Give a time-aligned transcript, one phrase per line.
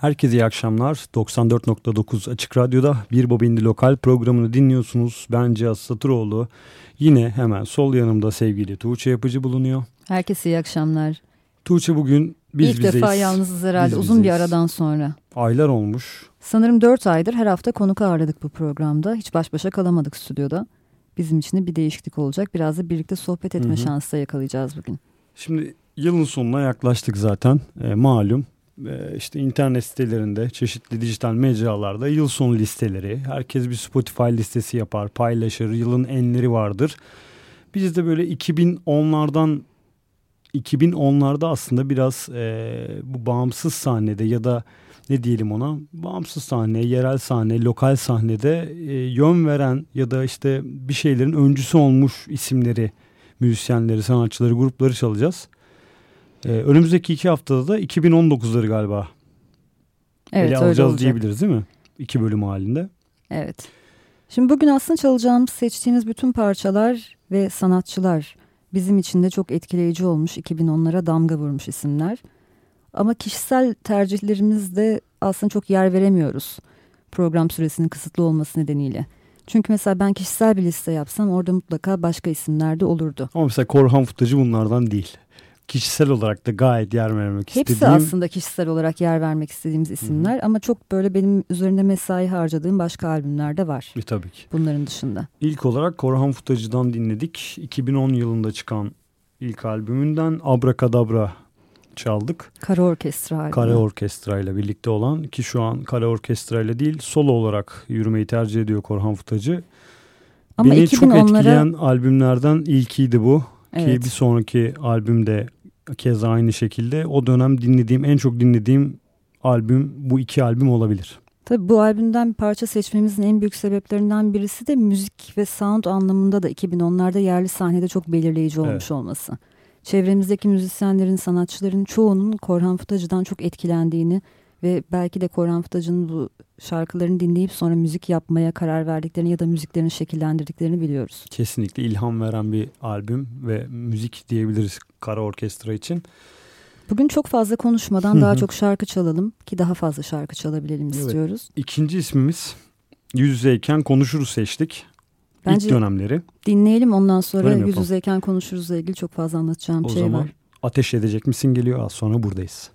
[0.00, 0.94] Herkese iyi akşamlar.
[0.94, 5.26] 94.9 Açık Radyo'da Bir Bobindi Lokal programını dinliyorsunuz.
[5.30, 6.48] Ben Cihaz Satıroğlu.
[6.98, 9.84] Yine hemen sol yanımda sevgili Tuğçe Yapıcı bulunuyor.
[10.08, 11.22] Herkese iyi akşamlar.
[11.64, 12.94] Tuğçe bugün biz İlk bizeyiz.
[12.94, 14.24] defa yalnızız herhalde biz uzun bizeyiz.
[14.24, 15.14] bir aradan sonra.
[15.36, 16.26] Aylar olmuş.
[16.40, 19.14] Sanırım dört aydır her hafta konuk ağırladık bu programda.
[19.14, 20.66] Hiç baş başa kalamadık stüdyoda.
[21.16, 22.54] Bizim için de bir değişiklik olacak.
[22.54, 23.76] Biraz da birlikte sohbet etme hı hı.
[23.76, 24.98] şansı da yakalayacağız bugün.
[25.34, 28.46] Şimdi yılın sonuna yaklaştık zaten e, malum.
[29.16, 33.18] İşte internet sitelerinde, çeşitli dijital mecralarda yıl sonu listeleri.
[33.18, 35.70] Herkes bir Spotify listesi yapar, paylaşır.
[35.70, 36.96] Yılın enleri vardır.
[37.74, 39.60] Biz de böyle 2010'lardan
[40.54, 44.64] 2010'larda aslında biraz e, bu bağımsız sahnede ya da
[45.10, 50.60] ne diyelim ona bağımsız sahne, yerel sahne, lokal sahnede e, yön veren ya da işte
[50.64, 52.92] bir şeylerin öncüsü olmuş isimleri,
[53.40, 55.48] müzisyenleri, sanatçıları, grupları çalacağız.
[56.44, 59.08] E, önümüzdeki iki haftada da 2019'ları galiba
[60.32, 60.98] evet, ele alacağız olacak.
[60.98, 61.62] diyebiliriz değil mi?
[61.98, 62.88] İki bölüm halinde.
[63.30, 63.68] Evet.
[64.28, 68.36] Şimdi bugün aslında çalacağımız, seçtiğimiz bütün parçalar ve sanatçılar
[68.74, 72.18] bizim için de çok etkileyici olmuş, 2010'lara damga vurmuş isimler.
[72.92, 76.58] Ama kişisel tercihlerimizde aslında çok yer veremiyoruz
[77.12, 79.06] program süresinin kısıtlı olması nedeniyle.
[79.46, 83.30] Çünkü mesela ben kişisel bir liste yapsam orada mutlaka başka isimler de olurdu.
[83.34, 85.16] Ama mesela Korhan Futacı bunlardan değil.
[85.68, 87.94] Kişisel olarak da gayet yer vermek Hepsi istediğim...
[87.94, 90.36] Hepsi aslında kişisel olarak yer vermek istediğimiz isimler.
[90.36, 90.46] Hı-hı.
[90.46, 93.94] Ama çok böyle benim üzerinde mesai harcadığım başka albümler de var.
[93.96, 94.42] E, tabii ki.
[94.52, 95.26] Bunların dışında.
[95.40, 97.58] İlk olarak Korhan Futacı'dan dinledik.
[97.58, 98.92] 2010 yılında çıkan
[99.40, 101.32] ilk albümünden Abrakadabra
[101.96, 102.52] çaldık.
[102.60, 103.50] Kara Orkestra.
[103.50, 108.26] Kara Orkestra ile birlikte olan ki şu an Kara Orkestra ile değil solo olarak yürümeyi
[108.26, 109.62] tercih ediyor Korhan Futacı.
[110.56, 113.44] Ama Beni çok etkileyen albümlerden ilkiydi bu.
[113.72, 114.00] Evet.
[114.00, 115.46] Ki bir sonraki albümde
[115.94, 119.00] keza aynı şekilde o dönem dinlediğim en çok dinlediğim
[119.42, 121.20] albüm bu iki albüm olabilir.
[121.44, 126.42] Tabii bu albümden bir parça seçmemizin en büyük sebeplerinden birisi de müzik ve sound anlamında
[126.42, 128.90] da 2010'larda yerli sahnede çok belirleyici olmuş evet.
[128.90, 129.38] olması
[129.88, 134.22] çevremizdeki müzisyenlerin, sanatçıların çoğunun Korhan Futacı'dan çok etkilendiğini
[134.62, 136.28] ve belki de Korhan Futacı'nın bu
[136.58, 141.24] şarkılarını dinleyip sonra müzik yapmaya karar verdiklerini ya da müziklerini şekillendirdiklerini biliyoruz.
[141.30, 146.02] Kesinlikle ilham veren bir albüm ve müzik diyebiliriz kara orkestra için.
[146.90, 150.94] Bugün çok fazla konuşmadan daha çok şarkı çalalım ki daha fazla şarkı çalabilelim evet.
[150.94, 151.48] istiyoruz.
[151.56, 152.56] İkinci ismimiz
[153.14, 154.86] Yüz Yüzeyken Konuşuruz seçtik.
[155.46, 156.22] Bence İlk dönemleri.
[156.46, 160.08] Dinleyelim ondan sonra yüz yüzeyken konuşuruzla ilgili çok fazla anlatacağım o şey var.
[160.08, 160.28] O zaman
[160.62, 162.70] ateş edecek misin geliyor az sonra buradayız.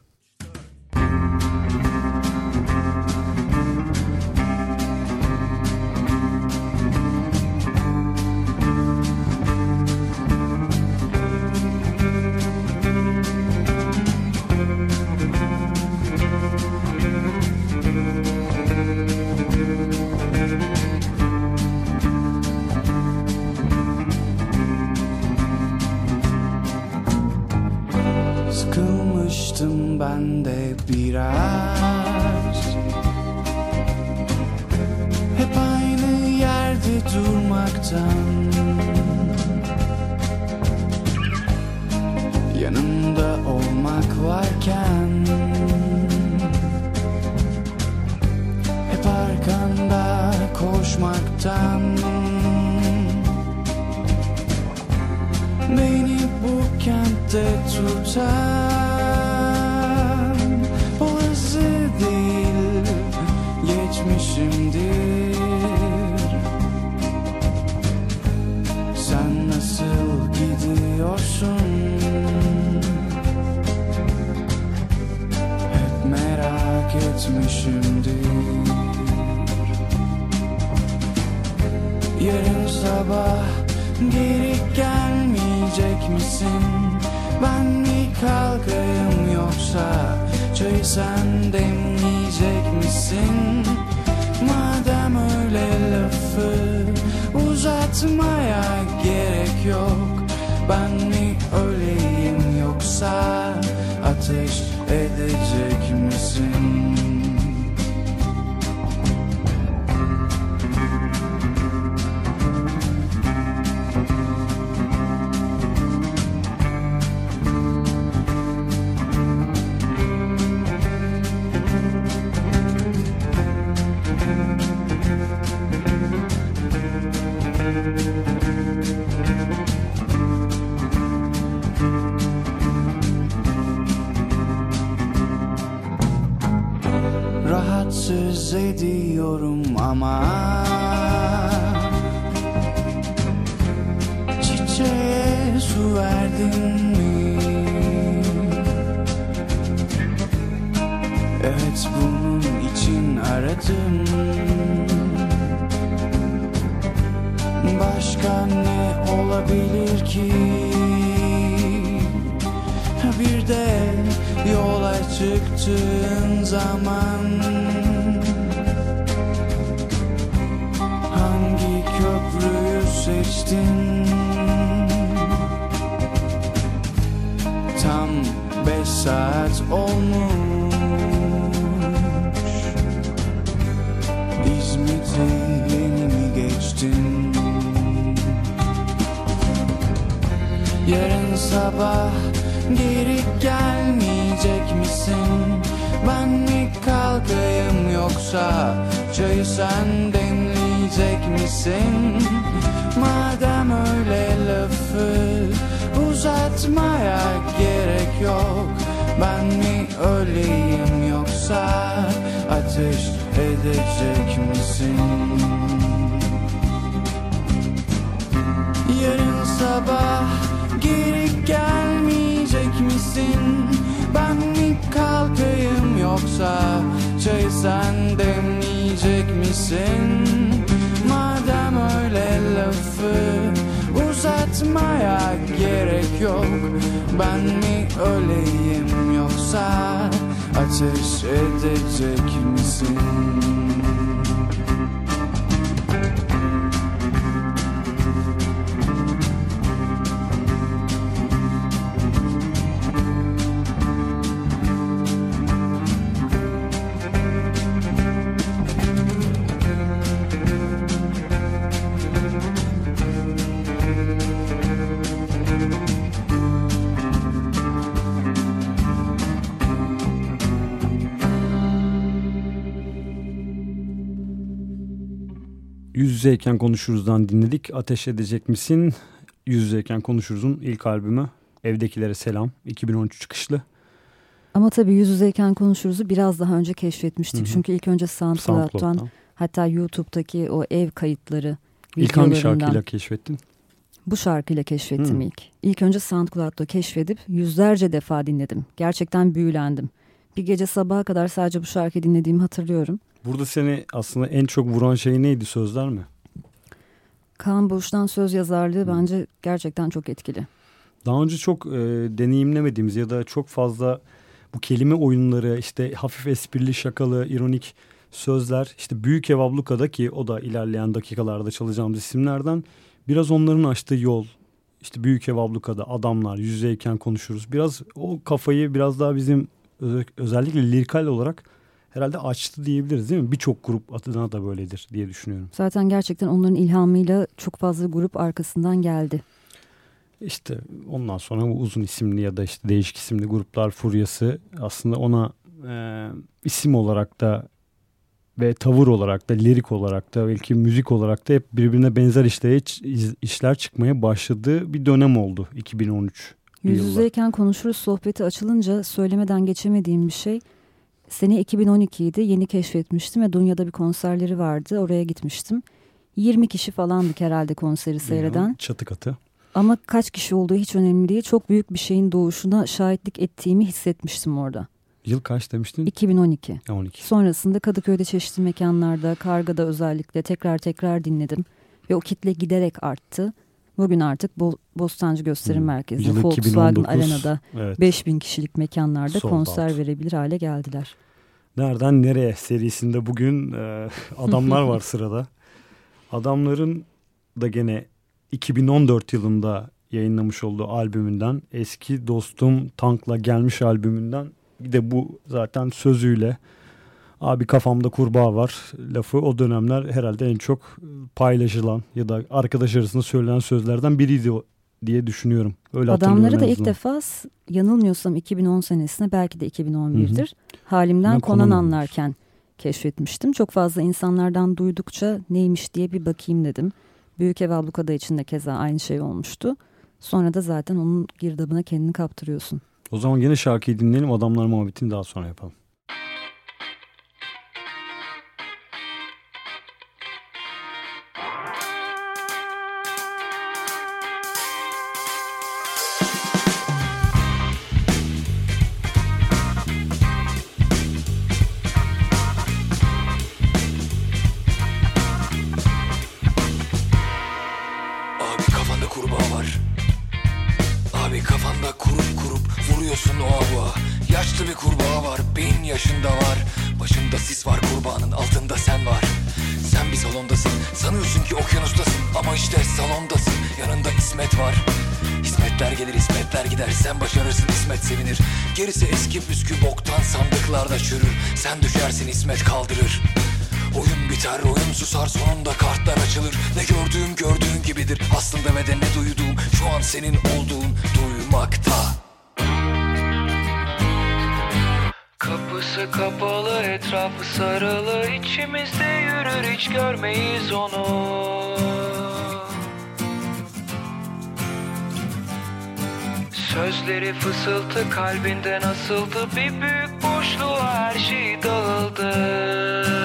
[31.14, 32.66] biraz.
[35.38, 38.54] Hep aynı yerde durmaktan.
[42.60, 45.26] Yanımda olmak varken.
[48.92, 51.82] Hep arkanda koşmaktan.
[55.78, 57.44] Beni bu kentte
[57.74, 58.63] tutar.
[86.24, 86.64] misin?
[87.44, 90.18] Ben mi kalkayım yoksa
[90.56, 93.66] çayı sen demleyecek misin?
[94.48, 96.54] Madem öyle lafı
[97.50, 98.33] uzatma
[151.44, 152.42] Evet bunun
[152.74, 154.06] için ara aradım.
[157.80, 160.34] Başka ne olabilir ki?
[163.20, 163.94] Bir de
[164.52, 167.13] yola çıktığın zaman
[173.06, 174.06] seçtin
[177.84, 178.10] Tam
[178.68, 180.74] beş saat olmuş
[184.58, 185.28] İzmit'i
[185.74, 187.34] yeni mi geçtin
[190.88, 192.12] Yarın sabah
[192.70, 195.64] geri gelmeyecek misin?
[196.08, 198.76] Ben mi kalkayım yoksa
[199.14, 202.20] çayı sen demleyecek misin?
[203.00, 205.14] Madem öyle lafı
[206.10, 207.20] uzatmaya
[207.60, 208.68] gerek yok
[209.22, 211.66] Ben mi öleyim yoksa
[212.52, 213.10] ateş
[213.40, 215.00] edecek misin?
[219.04, 220.24] Yarın sabah
[220.82, 223.70] geri gelmeyecek misin?
[224.16, 226.82] Ben mi kalkayım yoksa
[227.24, 230.73] çayı sen demleyecek misin?
[231.74, 233.14] Madem öyle lafı
[234.10, 236.46] uzatmaya gerek yok
[237.20, 239.66] Ben mi öleyim yoksa
[240.58, 243.00] ateş edecek misin?
[276.04, 277.74] Yüz yüzeyken konuşuruzdan dinledik.
[277.74, 278.94] Ateş edecek misin?
[279.48, 281.30] Yüz yüzeyken konuşuruzun ilk albümü.
[281.64, 282.52] Evdekilere selam.
[282.66, 283.62] 2013 çıkışlı.
[284.54, 287.40] Ama tabii yüz yüzeyken konuşuruzu biraz daha önce keşfetmiştik.
[287.40, 287.54] Hı hı.
[287.54, 291.58] Çünkü ilk önce SoundCloud'dan, hatta YouTube'daki o ev kayıtları
[291.96, 293.38] İlk hangi şarkıyla keşfettin?
[294.08, 295.22] Bu şarkıyla keşfettim hmm.
[295.22, 295.42] ilk.
[295.64, 298.66] İlk önce SoundCloud'da keşfedip yüzlerce defa dinledim.
[298.78, 299.90] Gerçekten büyülendim.
[300.38, 303.00] Bir gece sabaha kadar sadece bu şarkıyı dinlediğimi hatırlıyorum.
[303.26, 306.06] Burada seni aslında en çok vuran şey neydi sözler mi?
[307.38, 308.94] Kaan Boş'tan söz yazarlığı hmm.
[308.94, 310.48] bence gerçekten çok etkili.
[311.06, 311.70] Daha önce çok e,
[312.18, 314.02] deneyimlemediğimiz ya da çok fazla
[314.54, 317.76] bu kelime oyunları işte hafif esprili şakalı ironik
[318.12, 322.64] sözler işte Büyük Ev Abluka'da ki o da ilerleyen dakikalarda çalacağımız isimlerden
[323.08, 324.26] biraz onların açtığı yol
[324.82, 329.48] işte Büyük Ev Abluka'da adamlar yüzeyken konuşuruz biraz o kafayı biraz daha bizim
[330.18, 331.44] özellikle lirikal olarak
[331.94, 333.32] herhalde açtı diyebiliriz değil mi?
[333.32, 335.50] Birçok grup adına da böyledir diye düşünüyorum.
[335.54, 339.22] Zaten gerçekten onların ilhamıyla çok fazla grup arkasından geldi.
[340.22, 340.58] İşte
[340.90, 345.34] ondan sonra bu uzun isimli ya da işte değişik isimli gruplar furyası aslında ona
[345.68, 345.74] e,
[346.44, 347.48] isim olarak da
[348.40, 352.62] ve tavır olarak da lirik olarak da belki müzik olarak da hep birbirine benzer işlere
[353.22, 360.14] işler çıkmaya başladığı bir dönem oldu 2013 Yüz yüzeyken konuşuruz sohbeti açılınca söylemeden geçemediğim bir
[360.14, 360.40] şey.
[361.14, 365.64] Sene 2012 idi yeni keşfetmiştim ve Dunya'da bir konserleri vardı oraya gitmiştim.
[366.16, 368.56] 20 kişi falandık herhalde konseri seyreden.
[368.60, 369.18] Çatı katı.
[369.56, 371.22] Ama kaç kişi olduğu hiç önemli değil.
[371.22, 374.68] Çok büyük bir şeyin doğuşuna şahitlik ettiğimi hissetmiştim orada.
[375.06, 375.86] Yıl kaç demiştin?
[375.86, 376.60] 2012.
[376.70, 377.04] 12.
[377.04, 381.46] Sonrasında Kadıköy'de çeşitli mekanlarda, Karga'da özellikle tekrar tekrar dinledim.
[381.90, 383.34] Ve o kitle giderek arttı.
[383.78, 385.68] Bugün artık Bo Bostancı Gösterim hmm.
[385.68, 387.80] Merkezi, Yıl Volkswagen 2019, Arena'da evet.
[387.80, 389.78] 5000 kişilik mekanlarda Sold konser out.
[389.78, 390.96] verebilir hale geldiler.
[391.58, 395.28] Nereden nereye serisinde bugün e, adamlar var sırada.
[396.12, 396.84] Adamların
[397.42, 397.86] da gene
[398.32, 404.28] 2014 yılında yayınlamış olduğu albümünden eski dostum Tank'la gelmiş albümünden
[404.60, 406.38] bir de bu zaten sözüyle
[407.24, 410.78] abi kafamda kurbağa var lafı o dönemler herhalde en çok
[411.16, 414.32] paylaşılan ya da arkadaş arasında söylenen sözlerden biriydi
[414.86, 415.54] diye düşünüyorum.
[415.74, 417.00] Öyle Adamları da ilk defa
[417.50, 420.18] yanılmıyorsam 2010 senesinde belki de 2011'dir.
[420.18, 420.60] Hı hı.
[420.66, 422.16] Halimden ben konan anlarken
[422.58, 423.32] keşfetmiştim.
[423.32, 426.72] Çok fazla insanlardan duydukça neymiş diye bir bakayım dedim.
[427.20, 429.56] Büyük Ev Ablukada için de keza aynı şey olmuştu.
[430.00, 432.62] Sonra da zaten onun girdabına kendini kaptırıyorsun.
[432.92, 434.12] O zaman yine şarkıyı dinleyelim.
[434.12, 435.54] Adamlar muhabbetini daha sonra yapalım.
[475.86, 476.70] Gelir İsmetler gider.
[476.84, 478.20] Sen başarırsın İsmet sevinir.
[478.56, 481.14] Gerisi eski püskü boktan sandıklarda çürür.
[481.36, 483.02] Sen düşersin İsmet kaldırır.
[483.76, 486.36] Oyun biter oyun susar sonunda kartlar açılır.
[486.56, 488.02] Ne gördüğüm gördüğün gibidir.
[488.18, 491.76] Aslında ve de ne duyduğum Şu an senin olduğun duymakta.
[495.18, 498.10] Kapısı kapalı etrafı sarılı.
[498.10, 501.83] İçimizde yürür hiç görmeyiz onu
[506.54, 509.28] Sözleri fısıltı kalbinde nasıldı?
[509.36, 513.03] Bir büyük boşluğa her şey dağıldı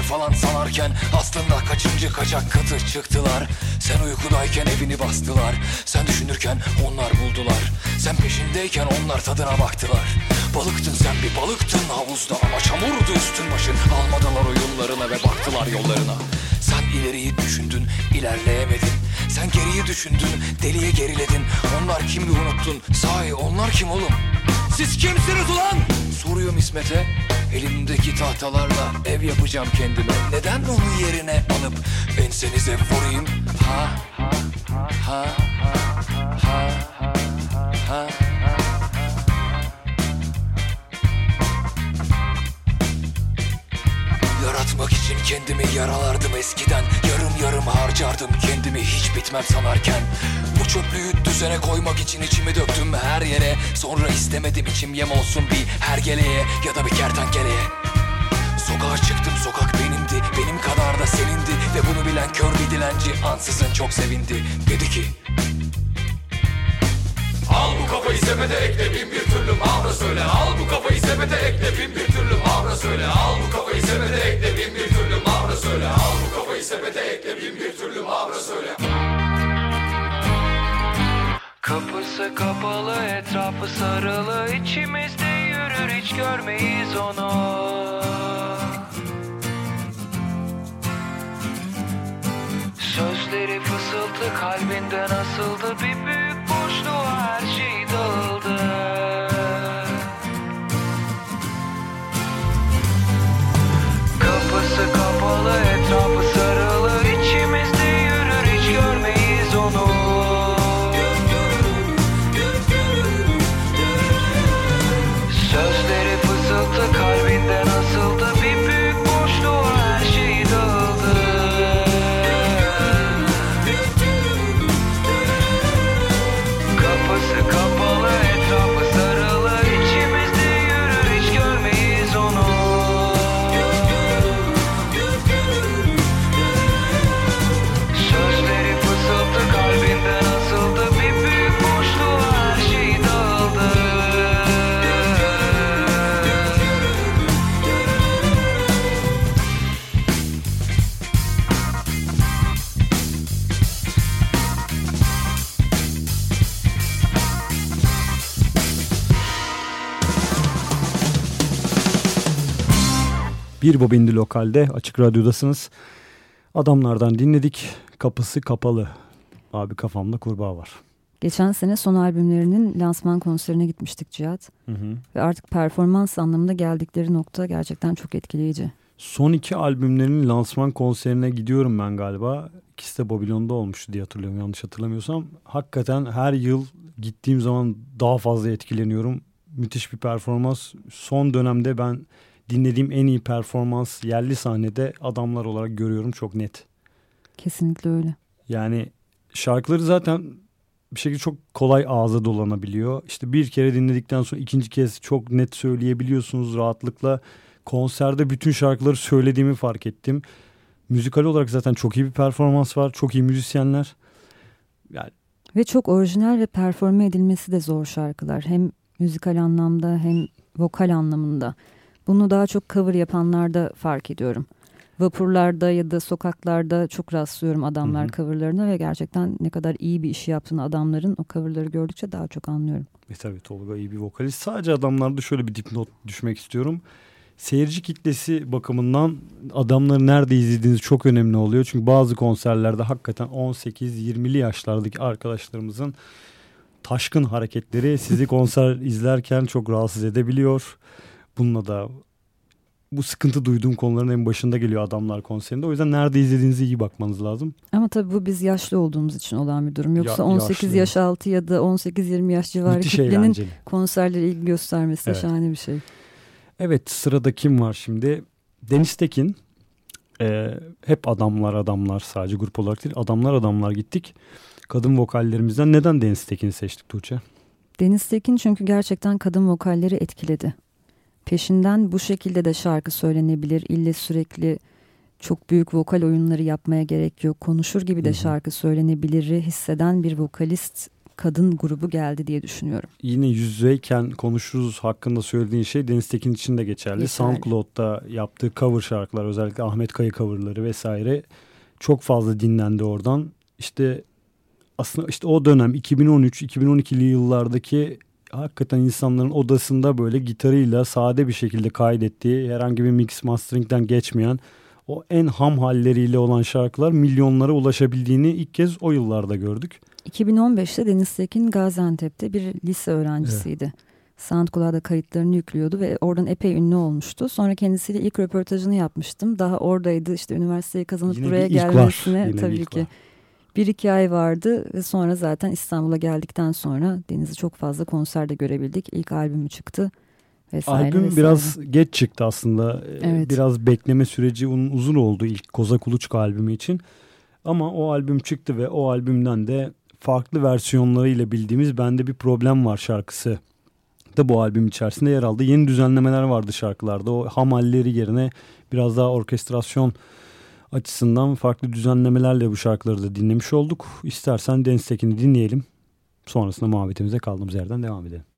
[0.00, 3.48] buradalar falan sanarken Aslında kaçıncı kaçak katı çıktılar.
[3.80, 5.54] Sen uykudayken evini bastılar.
[5.84, 7.72] Sen düşünürken onlar buldular.
[7.98, 10.16] Sen peşindeyken onlar tadına baktılar.
[10.54, 13.74] Balıktın sen bir balıktın havuzda Ama çamurdu üstün başın.
[13.94, 16.16] Almadılar oyunlarına ve baktılar yollarına.
[16.60, 18.94] Sen ileriyi düşündün ilerleyemedin
[19.34, 20.28] Sen geriyi düşündün
[20.62, 21.42] deliye geriledin.
[21.82, 22.94] Onlar kimdi unuttun?
[22.94, 24.12] Sahi onlar kim oğlum?
[24.76, 25.78] Siz kimsiniz ulan?
[26.22, 27.06] Soruyorum İsmet'e.
[27.54, 30.12] Elimdeki tahtalarla ev yapacağım kendime.
[30.32, 31.74] Neden onun yerine alıp
[32.26, 33.24] ensenize vurayım?
[33.66, 34.40] Ha ha
[35.06, 35.26] ha
[36.42, 36.70] ha
[37.02, 37.12] ha
[37.88, 38.29] ha
[44.80, 46.84] Yaratmak için kendimi yaralardım eskiden.
[47.08, 50.02] Yarım yarım harcardım kendimi hiç bitmem sanarken.
[50.60, 53.54] Bu çöplüğü düzene koymak için içimi döktüm her yere.
[53.74, 57.62] Sonra istemedim içim yem olsun bir hergeleye ya da bir kertenkeleye.
[58.66, 61.50] Sokağa çıktım sokak benimdi benim kadar da senindi.
[61.74, 64.44] Ve bunu bilen kör bir dilenci ansızın çok sevindi.
[64.70, 65.04] Dedi ki
[68.10, 70.24] kafayı sepete ekle bin bir türlü mavra söyle.
[70.24, 73.06] Al bu kafayı sepete ekle bin bir türlü mavra söyle.
[73.06, 75.88] Al bu kafayı sepete ekle bin bir türlü mavra söyle.
[75.88, 78.76] Al bu kafayı sepete ekle bin bir türlü mavra söyle.
[81.60, 84.46] Kapısı kapalı etrafı sarılı.
[84.54, 87.30] İçimizde yürür hiç görmeyiz onu.
[92.78, 95.76] Sözleri fısıltı kalbinde nasıldı?
[95.82, 96.39] Bir büyük
[96.70, 98.39] boşluğa her şey dağıldı Kapısı
[163.62, 165.70] Bir Bobindi Lokal'de Açık Radyo'dasınız.
[166.54, 167.68] Adamlardan dinledik.
[167.98, 168.88] Kapısı kapalı.
[169.52, 170.70] Abi kafamda kurbağa var.
[171.20, 174.50] Geçen sene son albümlerinin lansman konserine gitmiştik Cihat.
[174.66, 174.96] Hı hı.
[175.14, 178.72] Ve artık performans anlamında geldikleri nokta gerçekten çok etkileyici.
[178.98, 182.50] Son iki albümlerinin lansman konserine gidiyorum ben galiba.
[182.72, 185.24] İkisi de Babilon'da olmuştu diye hatırlıyorum yanlış hatırlamıyorsam.
[185.44, 186.66] Hakikaten her yıl
[186.98, 189.20] gittiğim zaman daha fazla etkileniyorum.
[189.56, 190.74] Müthiş bir performans.
[190.90, 192.06] Son dönemde ben
[192.50, 196.66] dinlediğim en iyi performans yerli sahnede adamlar olarak görüyorum çok net.
[197.36, 198.14] Kesinlikle öyle.
[198.48, 198.86] Yani
[199.34, 200.24] şarkıları zaten
[200.92, 203.02] bir şekilde çok kolay ağza dolanabiliyor.
[203.06, 207.20] İşte bir kere dinledikten sonra ikinci kez çok net söyleyebiliyorsunuz rahatlıkla.
[207.64, 210.22] Konserde bütün şarkıları söylediğimi fark ettim.
[210.88, 212.92] Müzikal olarak zaten çok iyi bir performans var.
[212.92, 213.96] Çok iyi müzisyenler.
[214.90, 215.10] Yani
[215.56, 218.44] ve çok orijinal ve performe edilmesi de zor şarkılar.
[218.46, 220.26] Hem müzikal anlamda hem
[220.58, 221.54] vokal anlamında.
[222.06, 224.46] Bunu daha çok cover yapanlarda fark ediyorum.
[225.00, 228.16] Vapurlarda ya da sokaklarda çok rastlıyorum adamlar hı hı.
[228.16, 232.48] coverlarına ve gerçekten ne kadar iyi bir iş yaptığını adamların o coverları gördükçe daha çok
[232.48, 232.86] anlıyorum.
[233.10, 234.42] E tabii Tolga iyi bir vokalist.
[234.42, 236.80] Sadece adamlarda şöyle bir dipnot düşmek istiyorum.
[237.36, 239.16] Seyirci kitlesi bakımından
[239.54, 241.64] adamları nerede izlediğiniz çok önemli oluyor.
[241.70, 245.94] Çünkü bazı konserlerde hakikaten 18-20'li yaşlardaki arkadaşlarımızın
[246.82, 250.78] taşkın hareketleri sizi konser izlerken çok rahatsız edebiliyor.
[251.40, 251.88] Bununla da
[252.92, 255.66] bu sıkıntı duyduğum konuların en başında geliyor adamlar konserinde.
[255.66, 257.54] O yüzden nerede izlediğinize iyi bakmanız lazım.
[257.72, 259.96] Ama tabii bu biz yaşlı olduğumuz için olan bir durum.
[259.96, 260.78] Yoksa ya, 18 yaşlı.
[260.78, 263.48] yaş altı ya da 18-20 yaş civarı Müthiş kitlenin eğlenceli.
[263.64, 265.20] konserlere ilgi göstermesi evet.
[265.20, 265.78] şahane bir şey.
[266.58, 268.24] Evet sırada kim var şimdi?
[268.62, 269.36] Deniz Tekin.
[270.20, 270.54] Ee,
[270.86, 274.14] hep adamlar adamlar sadece grup olarak değil adamlar adamlar gittik.
[274.68, 277.20] Kadın vokallerimizden neden Deniz Tekin'i seçtik Tuğçe?
[277.80, 280.54] Deniz Tekin çünkü gerçekten kadın vokalleri etkiledi.
[281.24, 283.64] Peşinden bu şekilde de şarkı söylenebilir.
[283.68, 284.58] İlle sürekli
[285.18, 287.40] çok büyük vokal oyunları yapmaya gerek yok.
[287.40, 292.90] Konuşur gibi de şarkı söylenebilir hisseden bir vokalist kadın grubu geldi diye düşünüyorum.
[293.02, 297.00] Yine yüzeyken konuşuruz hakkında söylediğin şey Deniz Tekin için de geçerli.
[297.00, 297.08] geçerli.
[297.08, 301.22] SoundCloud'da yaptığı cover şarkılar özellikle Ahmet Kayı coverları vesaire
[301.80, 303.30] çok fazla dinlendi oradan.
[303.58, 304.04] İşte
[304.78, 307.98] aslında işte o dönem 2013-2012'li yıllardaki
[308.30, 314.38] hakikaten insanların odasında böyle gitarıyla sade bir şekilde kaydettiği herhangi bir mix mastering'den geçmeyen
[314.86, 319.80] o en ham halleriyle olan şarkılar milyonlara ulaşabildiğini ilk kez o yıllarda gördük.
[320.10, 323.64] 2015'te Deniz Tekin Gaziantep'te bir lise öğrencisiydi.
[323.64, 323.90] Evet.
[324.16, 327.28] SoundCloud'a kayıtlarını yüklüyordu ve oradan epey ünlü olmuştu.
[327.28, 329.38] Sonra kendisiyle ilk röportajını yapmıştım.
[329.38, 332.80] Daha oradaydı işte üniversiteyi kazanıp Yine buraya gelmesine tabii ki.
[332.80, 332.86] Var.
[333.56, 338.88] Bir iki ay vardı ve sonra zaten İstanbul'a geldikten sonra Deniz'i çok fazla konserde görebildik.
[338.92, 339.90] İlk albümü çıktı.
[340.52, 341.16] Vesaire, Albüm vesaire.
[341.16, 342.82] biraz geç çıktı aslında.
[342.86, 343.30] Ee, evet.
[343.30, 346.80] Biraz bekleme süreci uzun oldu ilk Koza Kuluçka albümü için.
[347.44, 352.76] Ama o albüm çıktı ve o albümden de farklı versiyonlarıyla bildiğimiz Bende Bir Problem Var
[352.76, 353.38] şarkısı
[354.16, 355.44] da bu albüm içerisinde yer aldı.
[355.44, 357.10] Yeni düzenlemeler vardı şarkılarda.
[357.10, 358.30] O ham halleri yerine
[358.72, 359.92] biraz daha orkestrasyon
[360.72, 363.86] açısından farklı düzenlemelerle bu şarkıları da dinlemiş olduk.
[364.02, 365.64] İstersen Deniz Tekin'i dinleyelim.
[366.26, 368.29] Sonrasında muhabbetimize kaldığımız yerden devam edelim.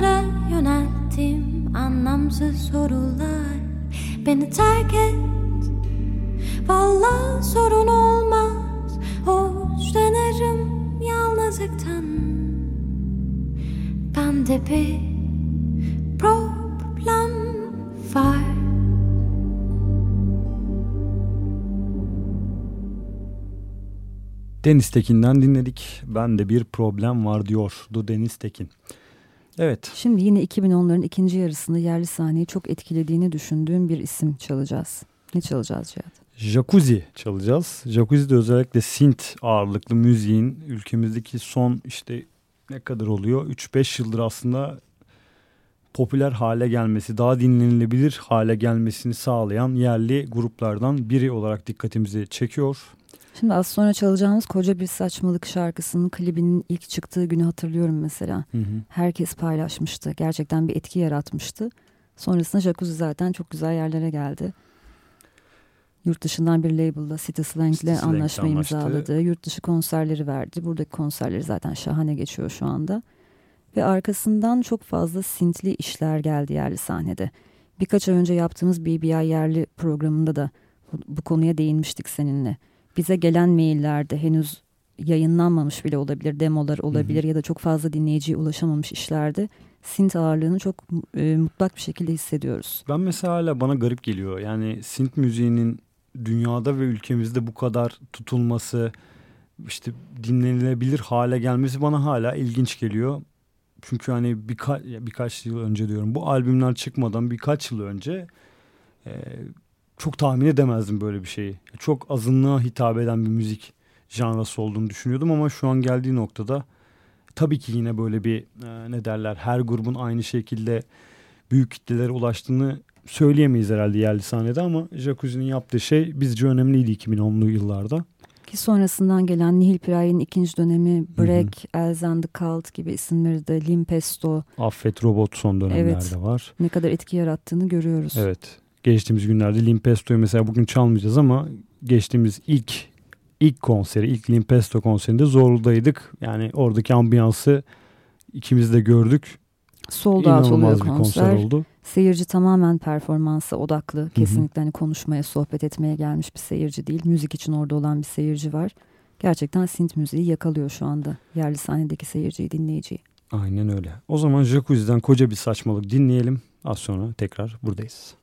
[0.00, 3.60] İnsanlara yönelttiğim anlamsız sorular.
[4.26, 5.14] Beni terk et.
[6.68, 8.98] Valla sorun olmaz.
[9.24, 12.04] Hoşlanırım yalnızlıktan.
[14.16, 14.98] Bende bir
[16.18, 17.30] problem
[18.14, 18.44] var.
[24.64, 26.02] Deniz Tekin'den dinledik.
[26.06, 28.70] Ben de bir problem var diyordu Deniz Tekin.
[29.58, 29.92] Evet.
[29.94, 35.02] Şimdi yine 2010'ların ikinci yarısında yerli sahneyi çok etkilediğini düşündüğüm bir isim çalacağız.
[35.34, 36.12] Ne çalacağız Cihat?
[36.36, 37.82] Jacuzzi çalacağız.
[37.86, 42.24] Jacuzzi de özellikle synth ağırlıklı müziğin ülkemizdeki son işte
[42.70, 43.46] ne kadar oluyor?
[43.46, 44.80] 3-5 yıldır aslında
[45.94, 52.78] popüler hale gelmesi, daha dinlenilebilir hale gelmesini sağlayan yerli gruplardan biri olarak dikkatimizi çekiyor.
[53.40, 58.44] Şimdi az sonra çalacağımız Koca Bir Saçmalık şarkısının klibinin ilk çıktığı günü hatırlıyorum mesela.
[58.50, 58.82] Hı hı.
[58.88, 60.12] Herkes paylaşmıştı.
[60.16, 61.70] Gerçekten bir etki yaratmıştı.
[62.16, 64.52] Sonrasında Jacuzzi zaten çok güzel yerlere geldi.
[66.04, 69.20] Yurt dışından bir label'la City Slang ile anlaşma imzaladı.
[69.20, 70.64] Yurt dışı konserleri verdi.
[70.64, 73.02] Buradaki konserleri zaten şahane geçiyor şu anda.
[73.76, 77.30] Ve arkasından çok fazla sintli işler geldi yerli sahnede.
[77.80, 80.50] Birkaç ay önce yaptığımız BBI yerli programında da
[81.08, 82.56] bu konuya değinmiştik seninle
[83.00, 84.62] bize gelen maillerde henüz
[84.98, 87.28] yayınlanmamış bile olabilir, demolar olabilir hı hı.
[87.28, 89.48] ya da çok fazla dinleyiciye ulaşamamış işlerde
[89.82, 90.84] synth ağırlığını çok
[91.16, 92.84] e, mutlak bir şekilde hissediyoruz.
[92.88, 94.38] Ben mesela hala bana garip geliyor.
[94.38, 95.78] Yani synth müziğinin
[96.24, 98.92] dünyada ve ülkemizde bu kadar tutulması,
[99.66, 103.22] işte dinlenilebilir hale gelmesi bana hala ilginç geliyor.
[103.82, 108.26] Çünkü hani birkaç birkaç yıl önce diyorum bu albümler çıkmadan birkaç yıl önce
[109.06, 109.12] e,
[110.00, 111.54] çok tahmin edemezdim böyle bir şeyi.
[111.78, 113.72] Çok azınlığa hitap eden bir müzik
[114.08, 116.64] janrası olduğunu düşünüyordum ama şu an geldiği noktada
[117.34, 120.82] tabii ki yine böyle bir e, ne derler her grubun aynı şekilde
[121.50, 128.04] büyük kitlelere ulaştığını söyleyemeyiz herhalde yerli sahnede ama Jacuzzi'nin yaptığı şey bizce önemliydi 2010'lu yıllarda.
[128.46, 133.60] Ki sonrasından gelen Nihil Piray'ın ikinci dönemi Break, Els and the Cult gibi isimleri de
[133.60, 134.42] Limpesto.
[134.58, 136.54] Affet Robot son dönemlerde evet, var.
[136.60, 138.16] Ne kadar etki yarattığını görüyoruz.
[138.16, 141.48] Evet geçtiğimiz günlerde Limpesto'yu mesela bugün çalmayacağız ama
[141.84, 142.72] geçtiğimiz ilk
[143.40, 146.12] ilk konseri, ilk Limpesto konserinde Zorlu'daydık.
[146.20, 147.62] Yani oradaki ambiyansı
[148.32, 149.38] ikimiz de gördük.
[149.88, 150.96] Sold out oluyor konser.
[150.96, 151.64] konser oldu.
[151.82, 154.10] Seyirci tamamen performansa odaklı.
[154.14, 157.02] Kesinlikle hani konuşmaya, sohbet etmeye gelmiş bir seyirci değil.
[157.04, 158.74] Müzik için orada olan bir seyirci var.
[159.18, 161.16] Gerçekten synth müziği yakalıyor şu anda.
[161.34, 162.98] Yerli sahnedeki seyirciyi, dinleyiciyi.
[163.32, 163.92] Aynen öyle.
[164.08, 166.40] O zaman Jacuzzi'den koca bir saçmalık dinleyelim.
[166.64, 168.14] Az sonra tekrar buradayız.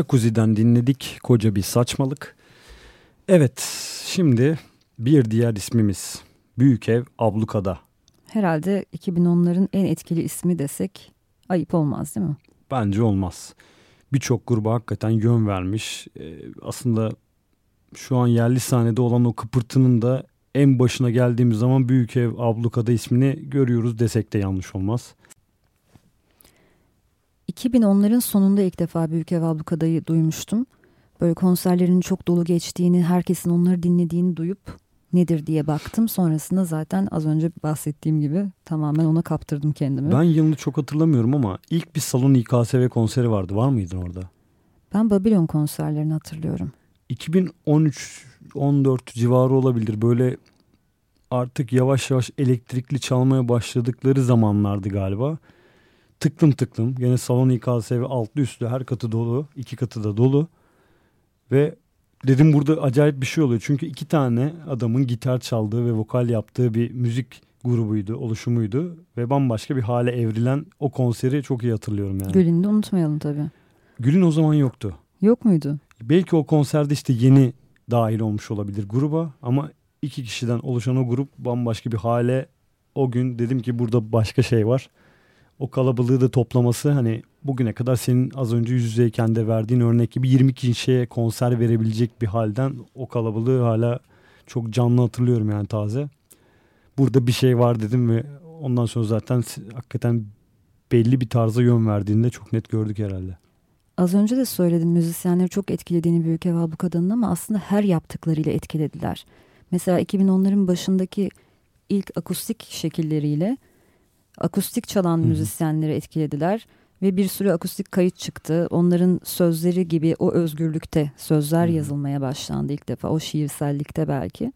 [0.00, 2.36] Jacuzzi'den dinledik koca bir saçmalık.
[3.28, 3.60] Evet
[4.06, 4.58] şimdi
[4.98, 6.22] bir diğer ismimiz
[6.58, 7.78] Büyük Ev Ablukada.
[8.26, 11.12] Herhalde 2010'ların en etkili ismi desek
[11.48, 12.36] ayıp olmaz değil mi?
[12.70, 13.54] Bence olmaz.
[14.12, 16.06] Birçok gruba hakikaten yön vermiş.
[16.20, 17.10] Ee, aslında
[17.94, 22.92] şu an yerli sahnede olan o kıpırtının da en başına geldiğimiz zaman Büyük Ev Ablukada
[22.92, 25.14] ismini görüyoruz desek de yanlış olmaz.
[27.50, 30.66] 2010'ların sonunda ilk defa Büyük Ev Ablukada'yı duymuştum.
[31.20, 34.58] Böyle konserlerin çok dolu geçtiğini, herkesin onları dinlediğini duyup
[35.12, 36.08] nedir diye baktım.
[36.08, 40.12] Sonrasında zaten az önce bahsettiğim gibi tamamen ona kaptırdım kendimi.
[40.12, 43.56] Ben yılını çok hatırlamıyorum ama ilk bir salon İKSV konseri vardı.
[43.56, 44.20] Var mıydın orada?
[44.94, 46.72] Ben Babylon konserlerini hatırlıyorum.
[47.10, 50.02] 2013-14 civarı olabilir.
[50.02, 50.36] Böyle
[51.30, 55.38] artık yavaş yavaş elektrikli çalmaya başladıkları zamanlardı galiba.
[56.20, 56.94] Tıklım tıklım.
[56.94, 59.46] Gene salon İKSV altlı üstlü her katı dolu.
[59.56, 60.48] iki katı da dolu.
[61.52, 61.74] Ve
[62.26, 63.62] dedim burada acayip bir şey oluyor.
[63.64, 68.96] Çünkü iki tane adamın gitar çaldığı ve vokal yaptığı bir müzik grubuydu, oluşumuydu.
[69.16, 72.32] Ve bambaşka bir hale evrilen o konseri çok iyi hatırlıyorum yani.
[72.32, 73.50] Gül'ünü de unutmayalım tabii.
[74.00, 74.94] Gül'ün o zaman yoktu.
[75.20, 75.78] Yok muydu?
[76.02, 77.52] Belki o konserde işte yeni
[77.90, 79.70] dahil olmuş olabilir gruba ama
[80.02, 82.46] iki kişiden oluşan o grup bambaşka bir hale
[82.94, 84.90] o gün dedim ki burada başka şey var.
[85.60, 90.10] O kalabalığı da toplaması hani bugüne kadar senin az önce yüz yüzeyken de verdiğin örnek
[90.12, 93.98] gibi 20 kişiye konser verebilecek bir halden o kalabalığı hala
[94.46, 96.08] çok canlı hatırlıyorum yani taze.
[96.98, 98.24] Burada bir şey var dedim ve
[98.60, 99.42] ondan sonra zaten
[99.74, 100.24] hakikaten
[100.92, 103.38] belli bir tarza yön verdiğinde çok net gördük herhalde.
[103.96, 108.52] Az önce de söyledim müzisyenleri çok etkilediğini Büyük Ev bu kadının ama aslında her yaptıklarıyla
[108.52, 109.26] etkilediler.
[109.70, 111.30] Mesela 2010'ların başındaki
[111.88, 113.56] ilk akustik şekilleriyle
[114.40, 115.26] akustik çalan Hı-hı.
[115.26, 116.66] müzisyenleri etkilediler
[117.02, 118.66] ve bir sürü akustik kayıt çıktı.
[118.70, 121.76] Onların sözleri gibi o özgürlükte sözler Hı-hı.
[121.76, 124.52] yazılmaya başlandı ilk defa o şiirsellikte belki.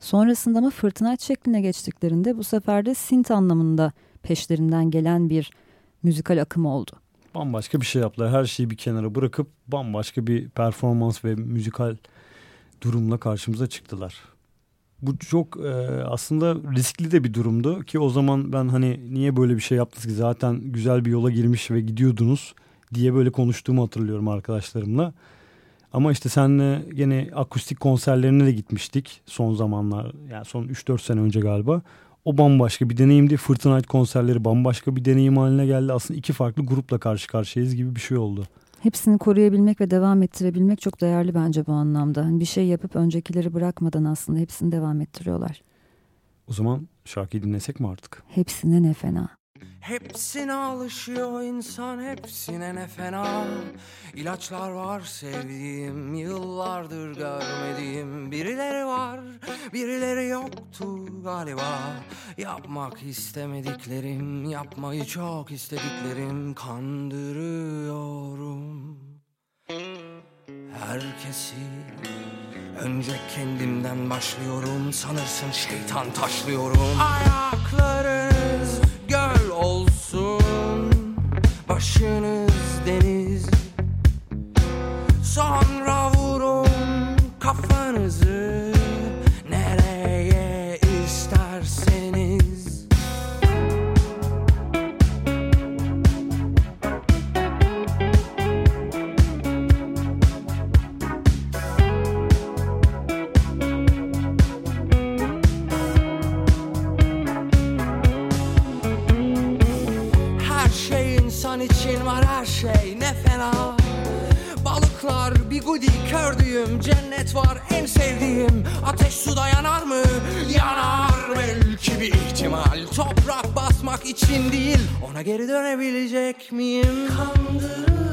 [0.00, 3.92] Sonrasında ama fırtına şekline geçtiklerinde bu sefer de synth anlamında
[4.22, 5.50] peşlerinden gelen bir
[6.02, 6.90] müzikal akım oldu.
[7.34, 8.30] Bambaşka bir şey yaptılar.
[8.30, 11.96] Her şeyi bir kenara bırakıp bambaşka bir performans ve müzikal
[12.82, 14.35] durumla karşımıza çıktılar.
[15.02, 15.70] Bu çok e,
[16.04, 20.06] aslında riskli de bir durumdu ki o zaman ben hani niye böyle bir şey yaptınız
[20.06, 22.54] ki zaten güzel bir yola girmiş ve gidiyordunuz
[22.94, 25.12] diye böyle konuştuğumu hatırlıyorum arkadaşlarımla.
[25.92, 31.40] Ama işte senle gene akustik konserlerine de gitmiştik son zamanlar yani son 3-4 sene önce
[31.40, 31.82] galiba.
[32.24, 33.36] O bambaşka bir deneyimdi.
[33.36, 35.92] Fırtına konserleri bambaşka bir deneyim haline geldi.
[35.92, 38.44] Aslında iki farklı grupla karşı karşıyayız gibi bir şey oldu.
[38.80, 42.24] Hepsini koruyabilmek ve devam ettirebilmek çok değerli bence bu anlamda.
[42.24, 45.62] Hani bir şey yapıp öncekileri bırakmadan aslında hepsini devam ettiriyorlar.
[46.48, 48.22] O zaman şarkıyı dinlesek mi artık?
[48.28, 49.35] Hepsine ne fena.
[49.80, 53.44] Hepsine alışıyor insan hepsine ne fena.
[54.14, 58.32] İlaçlar var sevdiğim yıllardır görmediğim.
[58.32, 59.20] Birileri var
[59.72, 61.78] birileri yoktu galiba.
[62.38, 66.54] Yapmak istemediklerim yapmayı çok istediklerim.
[66.54, 68.98] Kandırıyorum.
[70.86, 71.54] Herkesi
[72.80, 74.92] Önce kendimden başlıyorum.
[74.92, 77.00] Sanırsın şeytan taşlıyorum.
[77.00, 78.35] Ayaklarınız göl
[79.56, 80.92] olsun.
[81.68, 83.46] Başınız deniz.
[85.24, 85.75] Sonra
[115.76, 120.02] Bigudi, kördüğüm cennet var en sevdiğim Ateş suda yanar mı?
[120.56, 124.78] Yanar belki bir ihtimal Toprak basmak için değil
[125.10, 127.08] ona geri dönebilecek miyim?
[127.16, 128.05] Kandırıyorum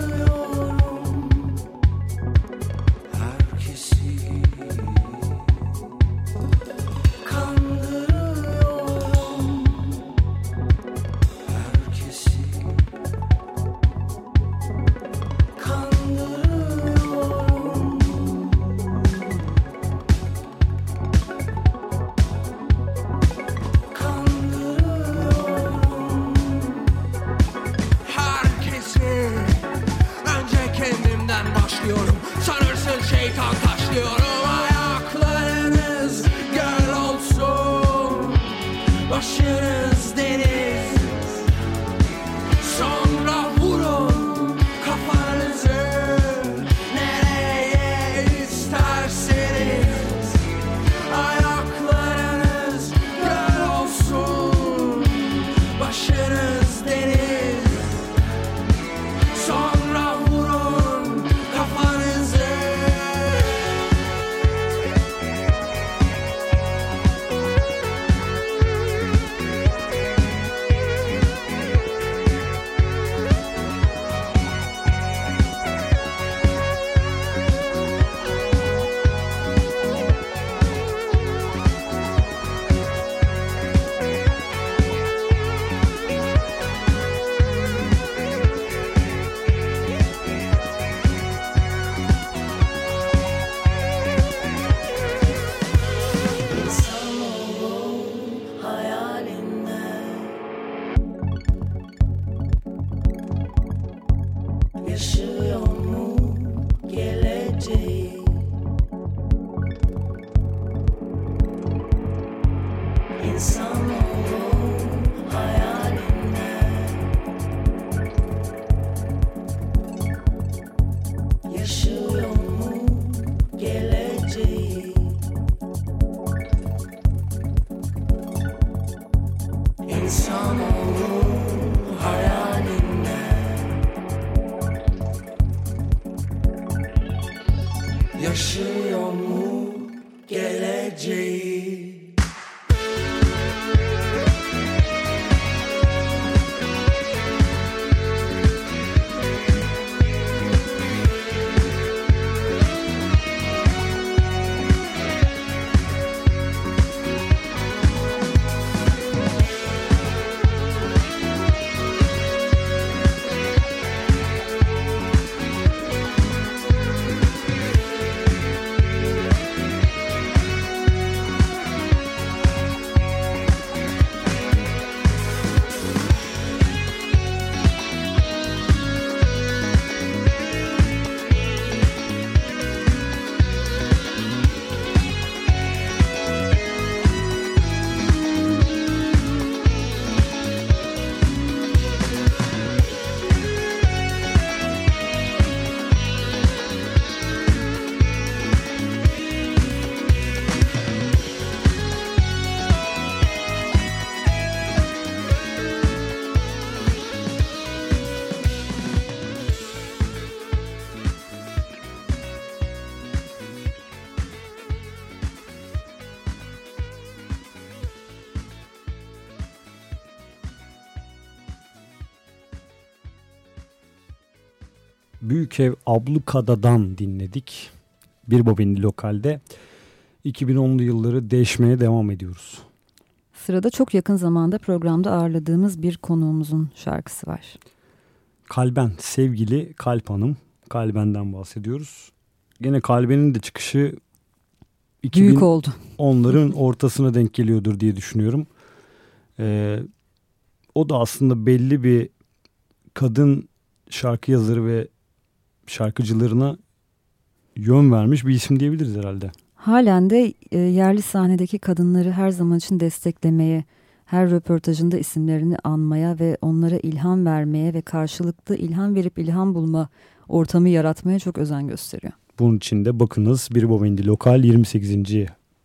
[225.53, 227.69] Büyük Ev Ablukada'dan dinledik.
[228.27, 229.41] Bir bobinli lokalde
[230.25, 232.59] 2010'lu yılları değişmeye devam ediyoruz.
[233.33, 237.55] Sırada çok yakın zamanda programda ağırladığımız bir konuğumuzun şarkısı var.
[238.49, 240.37] Kalben, sevgili Kalp Hanım.
[240.69, 242.11] Kalben'den bahsediyoruz.
[242.61, 243.95] Gene Kalben'in de çıkışı
[245.15, 245.67] Büyük oldu.
[245.97, 248.47] onların ortasına denk geliyordur diye düşünüyorum.
[249.39, 249.79] Ee,
[250.75, 252.09] o da aslında belli bir
[252.93, 253.49] kadın
[253.89, 254.87] şarkı yazarı ve
[255.67, 256.57] şarkıcılarına
[257.55, 259.31] yön vermiş bir isim diyebiliriz herhalde.
[259.55, 263.63] Halen de e, yerli sahnedeki kadınları her zaman için desteklemeye,
[264.05, 269.89] her röportajında isimlerini anmaya ve onlara ilham vermeye ve karşılıklı ilham verip ilham bulma
[270.27, 272.13] ortamı yaratmaya çok özen gösteriyor.
[272.39, 274.95] Bunun için de bakınız Bir Bobendi Lokal 28.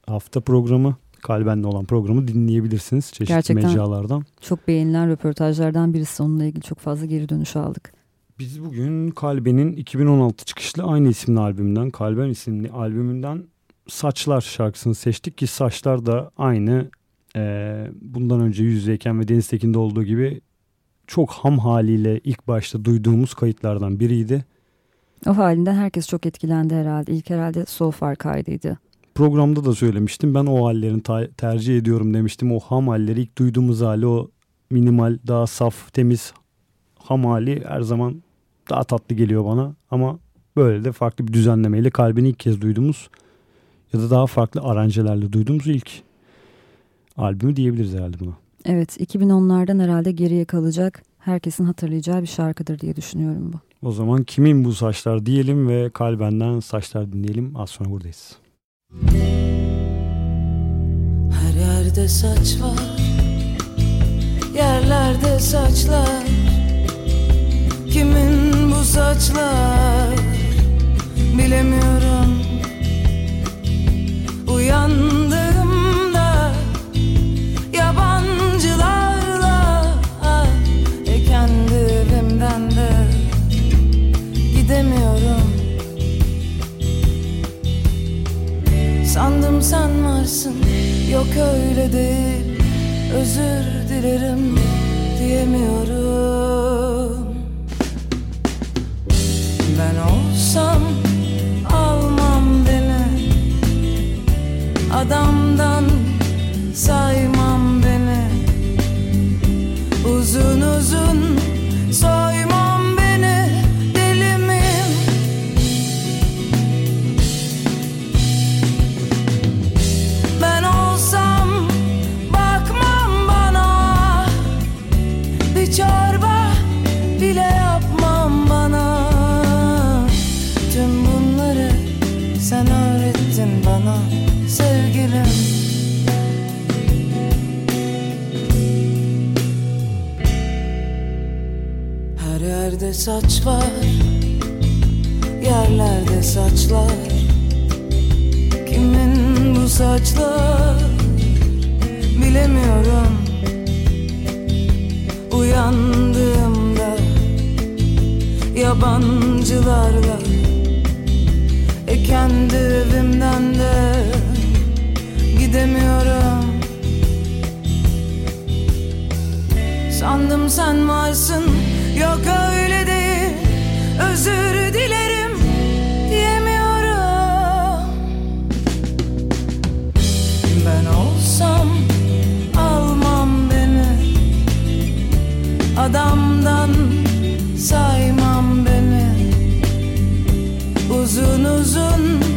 [0.07, 0.97] hafta programı.
[1.23, 3.71] Kalben'le olan programı dinleyebilirsiniz çeşitli Gerçekten.
[3.71, 4.25] mecralardan.
[4.41, 7.93] Çok beğenilen röportajlardan birisi onunla ilgili çok fazla geri dönüş aldık.
[8.39, 13.45] Biz bugün Kalben'in 2016 çıkışlı aynı isimli albümünden, Kalben isimli albümünden
[13.89, 16.91] Saçlar şarkısını seçtik ki Saçlar da aynı
[17.37, 20.41] e, bundan önce yüz yüzeyken ve Deniz Tekin'de olduğu gibi
[21.07, 24.45] çok ham haliyle ilk başta duyduğumuz kayıtlardan biriydi.
[25.27, 27.13] O halinden herkes çok etkilendi herhalde.
[27.13, 28.79] İlk herhalde So Far kaydıydı.
[29.15, 31.03] Programda da söylemiştim ben o hallerini
[31.37, 32.53] tercih ediyorum demiştim.
[32.53, 34.31] O ham halleri ilk duyduğumuz hali o
[34.71, 36.33] minimal daha saf temiz
[36.99, 38.23] ham hali her zaman
[38.69, 39.75] daha tatlı geliyor bana.
[39.91, 40.19] Ama
[40.57, 43.11] böyle de farklı bir düzenlemeyle kalbini ilk kez duyduğumuz
[43.93, 45.91] ya da daha farklı aranjelerle duyduğumuz ilk
[47.17, 48.33] albümü diyebiliriz herhalde buna.
[48.65, 53.89] Evet 2010'lardan herhalde geriye kalacak herkesin hatırlayacağı bir şarkıdır diye düşünüyorum bu.
[53.89, 57.57] O zaman kimin bu saçlar diyelim ve kalbenden saçlar dinleyelim.
[57.57, 58.37] Az sonra buradayız.
[61.33, 62.99] Her yerde saç var
[64.55, 66.25] Yerlerde saçlar
[67.91, 68.38] Kimin
[68.89, 70.17] saçlar
[71.39, 72.43] Bilemiyorum.
[74.49, 76.53] Uyandığımda
[77.73, 79.87] Yabancılarla
[81.07, 82.91] E kendi evimden de
[84.57, 85.53] Gidemiyorum.
[89.15, 90.55] Sandım sen varsın
[91.13, 92.63] Yok öyle değil.
[93.15, 94.59] Özür dilerim
[95.19, 97.18] diyemiyorum
[99.79, 100.83] Ben olsam
[101.73, 103.07] almam beni
[104.95, 105.85] Adamdan
[106.75, 107.38] saymam
[133.89, 135.33] bana sevgilim.
[142.17, 143.73] Her yerde saç var
[145.45, 146.91] Yerlerde saçlar.
[148.69, 150.79] Kimin bu saçlar?
[152.23, 153.19] Bilemiyorum.
[155.33, 156.97] Uyandığımda
[158.57, 160.19] Yabancılarla
[162.09, 163.95] kendi evimden de
[165.39, 166.45] Gidemiyorum.
[170.01, 171.45] Sandım sen varsın
[172.01, 172.21] Yok
[172.53, 173.37] öyle değil.
[174.11, 175.39] Özür dilerim
[176.11, 177.91] Diyemiyorum.
[180.67, 181.69] Ben olsam
[182.59, 183.87] Almam beni
[185.81, 186.71] Adamdan
[187.59, 188.18] Saymam beni
[191.09, 192.28] Uzun uzun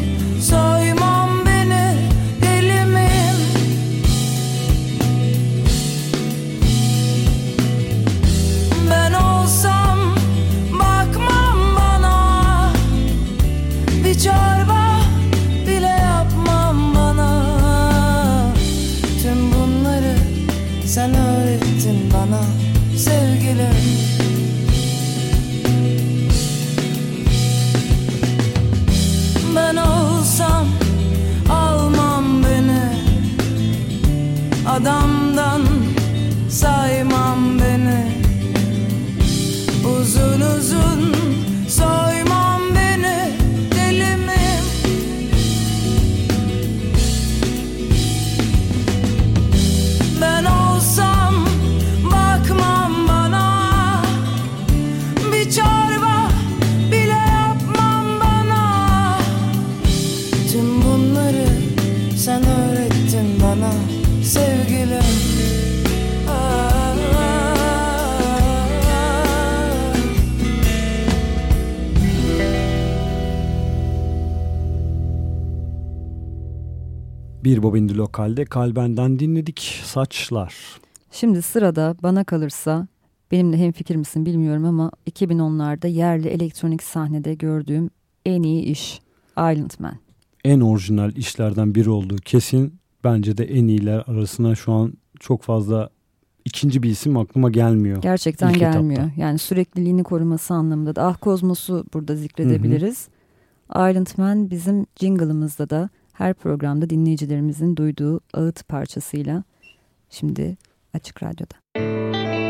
[77.51, 80.55] Bir Bobindi Lokal'de Kalben'den dinledik Saçlar.
[81.11, 82.87] Şimdi sırada bana kalırsa
[83.31, 87.89] benimle hemfikir misin bilmiyorum ama 2010'larda yerli elektronik sahnede gördüğüm
[88.25, 89.95] en iyi iş Island Man.
[90.45, 92.73] En orijinal işlerden biri olduğu kesin.
[93.03, 95.89] Bence de en iyiler arasına şu an çok fazla
[96.45, 98.01] ikinci bir isim aklıma gelmiyor.
[98.01, 99.01] Gerçekten İlk gelmiyor.
[99.03, 99.21] etapta.
[99.21, 103.07] Yani sürekliliğini koruması anlamında da Ah Kozmos'u burada zikredebiliriz.
[103.69, 109.43] Island Man bizim jingle'ımızda da her programda dinleyicilerimizin duyduğu ağıt parçasıyla
[110.09, 110.57] şimdi
[110.93, 111.61] Açık Radyo'da.
[111.73, 112.40] Thank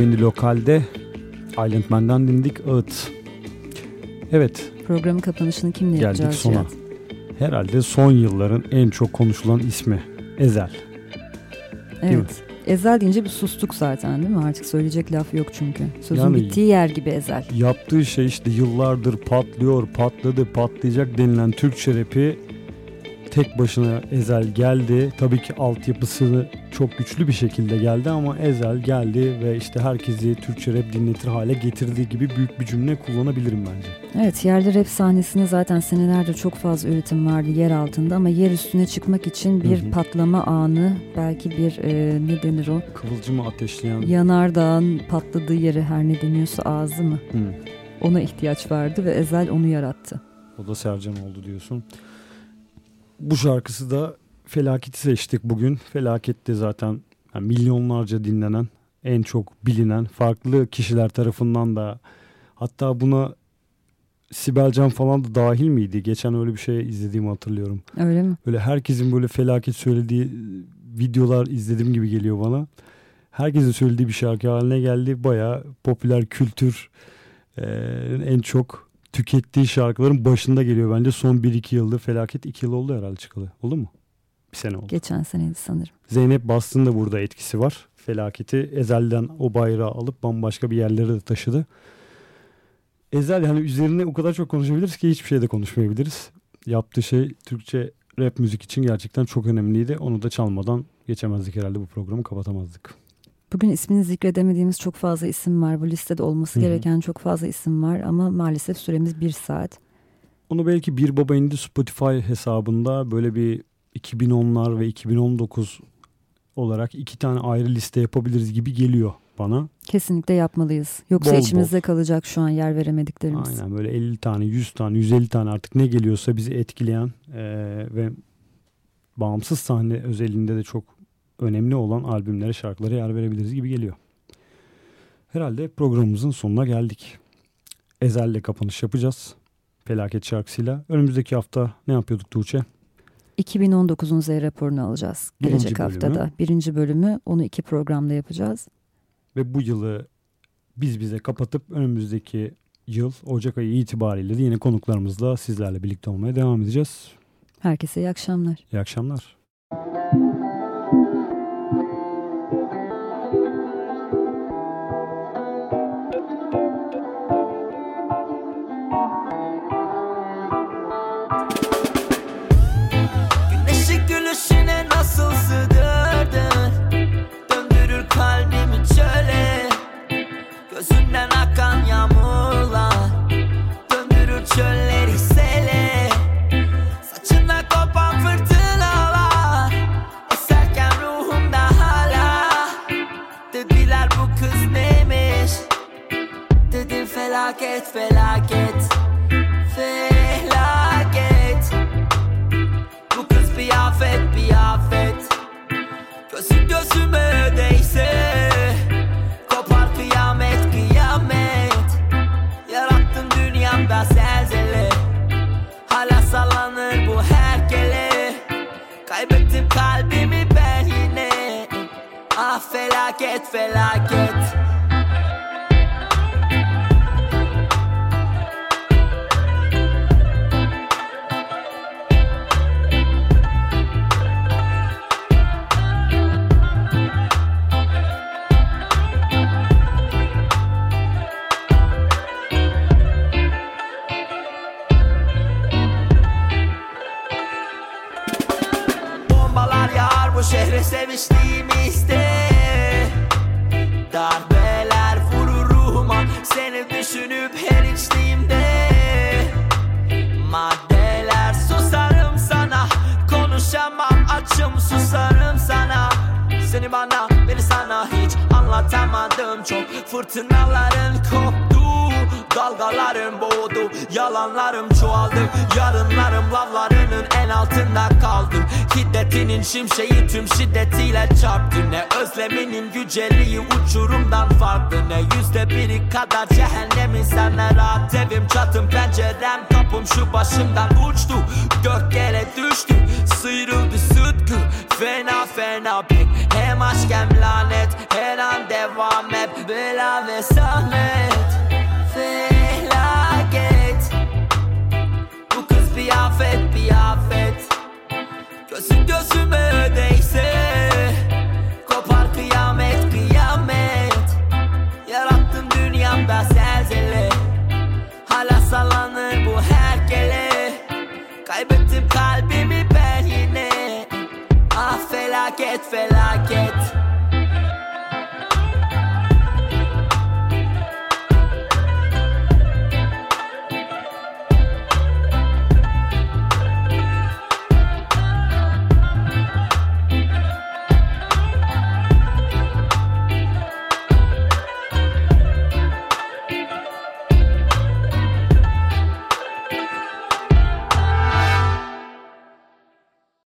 [0.00, 0.82] Bobindi Lokal'de
[1.52, 3.10] Island Man'dan dindik Ağıt.
[4.32, 4.72] Evet.
[4.86, 6.34] Programın kapanışını kimle geldik yapacağız?
[6.34, 6.52] sona.
[6.54, 6.72] Cihat?
[7.38, 10.02] Herhalde son yılların en çok konuşulan ismi
[10.38, 10.70] Ezel.
[12.02, 12.18] Değil mi?
[12.18, 12.42] Evet.
[12.66, 14.44] Ezel deyince bir sustuk zaten değil mi?
[14.44, 15.84] Artık söyleyecek laf yok çünkü.
[16.00, 17.44] Sözün Yani- bittiği yer gibi Ezel.
[17.54, 22.38] Yaptığı şey işte yıllardır patlıyor, patladı, patlayacak denilen Türkçe rapi
[23.30, 25.12] tek başına Ezel geldi.
[25.18, 26.48] Tabii ki altyapısı
[26.80, 31.52] çok güçlü bir şekilde geldi ama Ezel geldi ve işte herkesi Türkçe rap dinletir hale
[31.52, 33.88] getirdiği gibi büyük bir cümle kullanabilirim bence.
[34.22, 38.86] Evet yerli rap sahnesinde zaten senelerdir çok fazla üretim vardı yer altında ama yer üstüne
[38.86, 39.90] çıkmak için bir Hı hı.
[39.90, 44.00] patlama anı belki bir e, ne denir o Kıvılcımı ateşleyen...
[44.00, 47.38] yanardağın patladığı yeri her ne deniyorsa ağzı mı Hı.
[48.00, 50.20] ona ihtiyaç vardı ve Ezel onu yarattı.
[50.58, 51.84] O da Sercan oldu diyorsun.
[53.20, 54.16] Bu şarkısı da
[54.50, 55.76] Felaket'i seçtik bugün.
[55.76, 57.00] Felaket de zaten
[57.34, 58.68] yani milyonlarca dinlenen,
[59.04, 62.00] en çok bilinen, farklı kişiler tarafından da
[62.54, 63.34] hatta buna
[64.32, 66.02] Sibel Can falan da dahil miydi?
[66.02, 67.82] Geçen öyle bir şey izlediğimi hatırlıyorum.
[67.96, 68.36] Öyle mi?
[68.46, 70.30] Böyle herkesin böyle felaket söylediği
[70.98, 72.66] videolar izlediğim gibi geliyor bana.
[73.30, 75.24] Herkesin söylediği bir şarkı haline geldi.
[75.24, 76.90] Bayağı popüler kültür
[77.56, 77.64] e,
[78.26, 81.10] en çok tükettiği şarkıların başında geliyor bence.
[81.10, 83.52] Son 1-2 yıldır felaket 2 yıl oldu herhalde çıkalı.
[83.62, 83.88] Oldu mu?
[84.52, 84.86] Bir sene oldu.
[84.88, 85.94] Geçen seneydi sanırım.
[86.08, 87.88] Zeynep Bastın da burada etkisi var.
[87.96, 91.66] Felaketi Ezel'den o bayrağı alıp bambaşka bir yerlere de taşıdı.
[93.12, 96.30] Ezel yani üzerine o kadar çok konuşabiliriz ki hiçbir şeyde konuşmayabiliriz.
[96.66, 99.96] Yaptığı şey Türkçe rap müzik için gerçekten çok önemliydi.
[100.00, 102.94] Onu da çalmadan geçemezdik herhalde bu programı kapatamazdık.
[103.52, 105.80] Bugün ismini zikredemediğimiz çok fazla isim var.
[105.80, 109.78] Bu listede olması gereken çok fazla isim var ama maalesef süremiz bir saat.
[110.50, 113.62] Onu belki Bir Baba indi Spotify hesabında böyle bir
[113.98, 115.80] 2010'lar ve 2019
[116.56, 119.68] olarak iki tane ayrı liste yapabiliriz gibi geliyor bana.
[119.82, 121.02] Kesinlikle yapmalıyız.
[121.10, 121.42] Yoksa Bol bol.
[121.42, 123.48] içimizde kalacak şu an yer veremediklerimiz.
[123.60, 128.10] Aynen böyle 50 tane, 100 tane, 150 tane artık ne geliyorsa bizi etkileyen eee, ve
[129.16, 130.84] bağımsız sahne özelinde de çok
[131.38, 133.94] önemli olan albümlere, şarkılara yer verebiliriz gibi geliyor.
[135.28, 137.18] Herhalde programımızın sonuna geldik.
[138.00, 139.34] Ezel'le kapanış yapacağız.
[139.84, 140.84] Felaket şarkısıyla.
[140.88, 142.60] Önümüzdeki hafta ne yapıyorduk Tuğçe?
[143.38, 145.32] 2019'un Z raporunu alacağız.
[145.42, 145.92] Birinci Gelecek bölümü.
[145.92, 146.30] haftada.
[146.38, 148.68] Birinci bölümü onu iki programda yapacağız.
[149.36, 150.06] Ve bu yılı
[150.76, 152.54] biz bize kapatıp önümüzdeki
[152.86, 157.08] yıl Ocak ayı itibariyle de yine konuklarımızla sizlerle birlikte olmaya devam edeceğiz.
[157.60, 158.58] Herkese iyi akşamlar.
[158.72, 159.36] İyi akşamlar.
[159.72, 160.19] Güneşi
[197.60, 198.82] felaket felaket
[199.76, 201.72] Felaket.
[203.16, 205.38] Bu kız bir afet bir afet
[206.32, 208.08] Gözü gözüme değse
[209.50, 212.00] Kopar kıyamet kıyamet.
[212.72, 214.88] Yarattın dünyamda zelzele.
[215.88, 218.34] Hala sallanır bu herkele.
[219.08, 221.30] Kaybettim kalbimi ben yine.
[222.36, 224.59] Ah felaket felaket
[250.80, 252.26] bu şehre seviştiğimizde
[254.12, 258.62] Darbeler vurur ruhuma Seni düşünüp her içtiğimde.
[260.50, 262.86] Maddeler susarım sana
[263.30, 266.08] Konuşamam açım susarım sana.
[266.70, 269.62] Seni bana beni sana hiç anlatamadım.
[269.62, 271.59] Çok fırtınaların koptu
[272.60, 275.40] Dalgalarım boğdu Yalanlarım çoğaldı.
[275.76, 278.56] Yarınlarım lavlarının en altında kaldı
[278.96, 281.90] Hiddetinin şimşeği tüm şiddetiyle çarptı.
[281.90, 288.46] Ne özleminin güceliği uçurumdan farklı Ne yüzde biri kadar cehennemin senle rahat evim.
[288.46, 291.34] Çatım pencerem kapım şu başımdan uçtu.
[291.84, 292.94] Göklere düştü
[293.36, 294.58] Sıyrıldı sıtkı
[294.98, 301.49] Fena fena pek Hem aşk hem lanet Her an devam hep Bela ve zahmet
[306.40, 307.68] afet bir afet
[308.70, 310.54] Gözün gözüme değse
[311.88, 314.38] Kopar kıyamet kıyamet.
[315.10, 317.28] Yarattım dünyamda zelzele.
[318.28, 320.72] Hala sallanır bu herkele.
[321.46, 323.68] Kaybettim kalbimi ben yine.
[324.76, 326.79] Ah felaket felaket